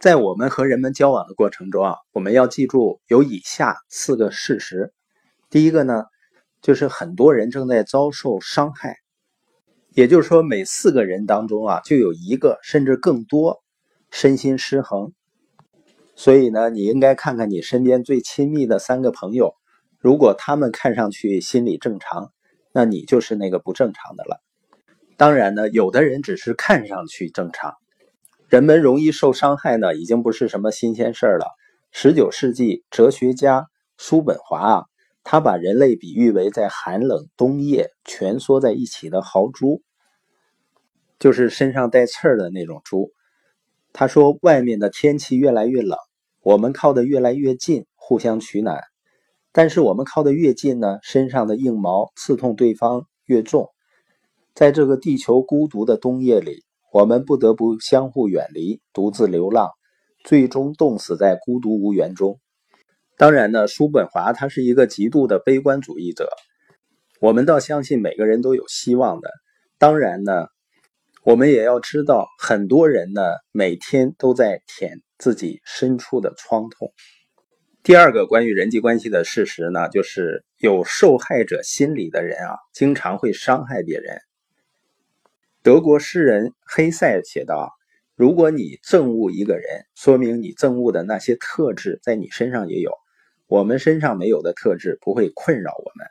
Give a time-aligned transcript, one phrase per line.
[0.00, 4.94] 在我们和人们交往的过程中啊，我们要记住有以下四个事实。
[5.50, 6.04] 第一个呢，
[6.62, 8.96] 就是很多人正在遭受伤害，
[9.90, 13.62] 也就是说，每四个人当中啊，就有一个甚至更多
[14.10, 15.12] 身心失衡。
[16.16, 19.52] 所以呢，你应该看看你身边最亲密的三个朋友，
[19.98, 22.32] 如果他们看上去心理正常，
[22.72, 24.40] 那你就是那个不正常的了。
[25.18, 27.74] 当然呢，有的人只是看上去正常。
[28.50, 31.46] 人们容易受伤害呢，已经不是什么新鲜事儿了。
[31.92, 34.84] 十九世纪哲学家叔本华啊，
[35.22, 39.82] 他把人类比喻为在寒冷冬夜蜷缩在一起的豪猪，
[41.20, 43.12] 就是身上带刺儿的那种猪。
[43.92, 45.96] 他说，外面的天气越来越冷，
[46.42, 48.80] 我们靠得越来越近，互相取暖。
[49.52, 53.68] 但是我们靠得越近呢，身上的硬毛刺痛对方越重。
[54.56, 56.64] 在这个地球孤独的冬夜里。
[56.92, 59.70] 我们不得不相互远离，独自流浪，
[60.24, 62.40] 最终冻死在孤独无援中。
[63.16, 66.28] 当然呢，叔本华他是一个极度的悲观主义者。
[67.20, 69.30] 我们倒相信每个人都有希望的。
[69.78, 70.46] 当然呢，
[71.22, 76.92] 我们也要知道，很多人呢每天都在舔自己深处的创痛。
[77.82, 84.18] 第二个关于人际关系的事实呢，就是有受害者心理的人啊，经常会伤害别人。
[85.62, 87.70] 德国诗人黑塞写道
[88.16, 92.92] ：“如果你憎恶一个人，说明你憎恶的那些特质在你身上也有。
[93.46, 96.06] 我们身上没有的特质不会困扰我们。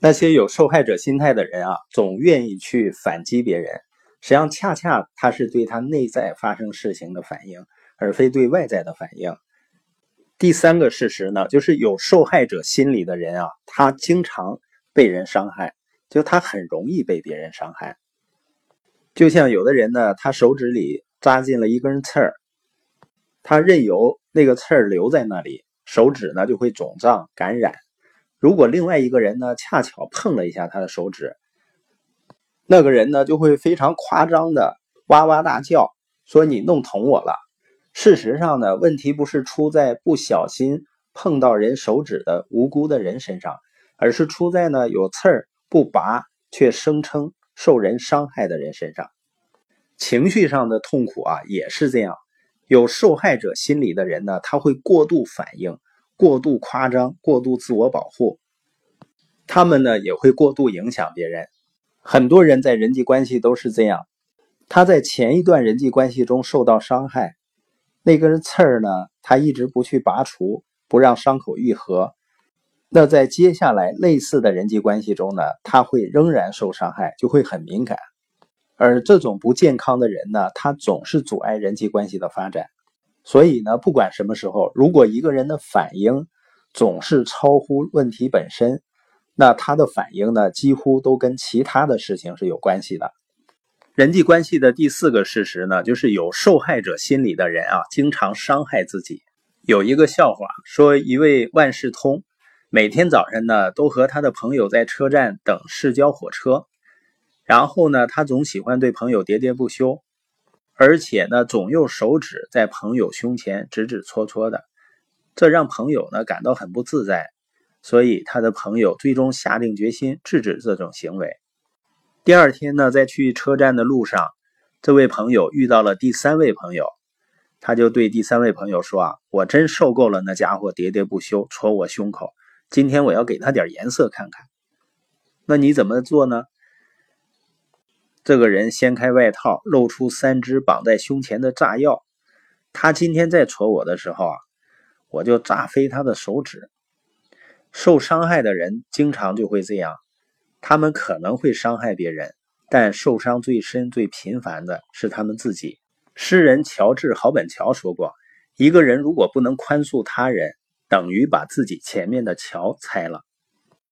[0.00, 3.80] 那些有受害者心态的人啊，总愿意去反击别人。
[4.20, 7.64] 实际上，恰恰他是对他内在发生事情的反应，
[7.96, 9.36] 而非对外在的反应。
[10.36, 14.58] 第三个事实呢，就是有受害者心理的人啊，他经常
[14.92, 15.74] 被人伤害，
[16.10, 17.96] 就他很容易被别人伤害。”
[19.14, 22.34] 就像有的人呢，他手指里扎进了一根刺儿，
[23.44, 27.74] 他任由那个刺儿留在那里，手指呢就会肿胀感染。
[28.40, 31.36] 如果另外一个人呢恰巧碰了一下他的手指，
[32.66, 35.92] 那个人呢就会非常夸张的哇哇大叫，
[36.24, 37.34] 说你弄疼我了。
[37.92, 43.54] 事实上呢，问题不是出在不小心碰到人手指的无辜的人身上，
[43.96, 47.32] 而是出在呢有刺儿不拔却声称。
[47.54, 49.10] 受人伤害的人身上，
[49.96, 52.16] 情绪上的痛苦啊，也是这样。
[52.66, 55.78] 有受害者心理的人呢，他会过度反应、
[56.16, 58.38] 过度夸张、过度自我保护。
[59.46, 61.46] 他们呢，也会过度影响别人。
[62.00, 64.06] 很多人在人际关系都是这样。
[64.68, 67.36] 他在前一段人际关系中受到伤害，
[68.02, 68.88] 那根刺儿呢，
[69.20, 72.14] 他一直不去拔除，不让伤口愈合。
[72.96, 77.98] 那在接下来类似的人际关系中呢，他会仍然受伤害，就会很敏感。
[78.76, 82.66] 而这种不健康的人呢，他总是阻碍人际关系的发展。
[83.24, 86.28] 所以呢，不管什么时候，如果一个人的反应
[86.72, 88.80] 总是超乎问题本身，
[89.34, 93.10] 那他的反应呢，几乎都跟其他的事情是有关系的。
[93.96, 99.20] 人际关系的第四个事实呢，就是有受害者心理的人啊，经常伤害自己。
[99.62, 102.22] 有一个笑话说，一位万事通。
[102.74, 106.66] 每天早晨呢，都和他的朋友在车站等市郊火车，
[107.44, 110.02] 然后呢，他总喜欢对朋友喋喋不休，
[110.74, 114.64] 而且呢，总用手指在朋友胸前指指戳戳的，
[115.36, 117.28] 这让朋友呢感到很不自在，
[117.80, 121.30] 所以他的朋友最终下定决心制止这种行为。
[122.24, 124.26] 第二天呢，在去车站的路上，
[124.82, 126.88] 这位朋友遇到了第三位朋友，
[127.60, 132.32] 他就对第三位朋友说：“啊，我真受够了那家伙喋喋不休戳我胸口。”
[132.74, 134.46] 今天我要给他点颜色看看，
[135.46, 136.42] 那你怎么做呢？
[138.24, 142.04] 这个人掀开外套，露出三只绑在胸前的炸药。
[142.72, 144.36] 他今天再戳我的时候啊，
[145.08, 146.68] 我就炸飞他的手指。
[147.70, 149.94] 受伤害的人经常就会这样，
[150.60, 152.34] 他们可能会伤害别人，
[152.70, 155.78] 但受伤最深、最频繁的是他们自己。
[156.16, 158.12] 诗人乔治·豪本乔说过
[158.58, 160.50] ：“一个人如果不能宽恕他人。”
[160.94, 163.22] 等于把自己前面的桥拆了。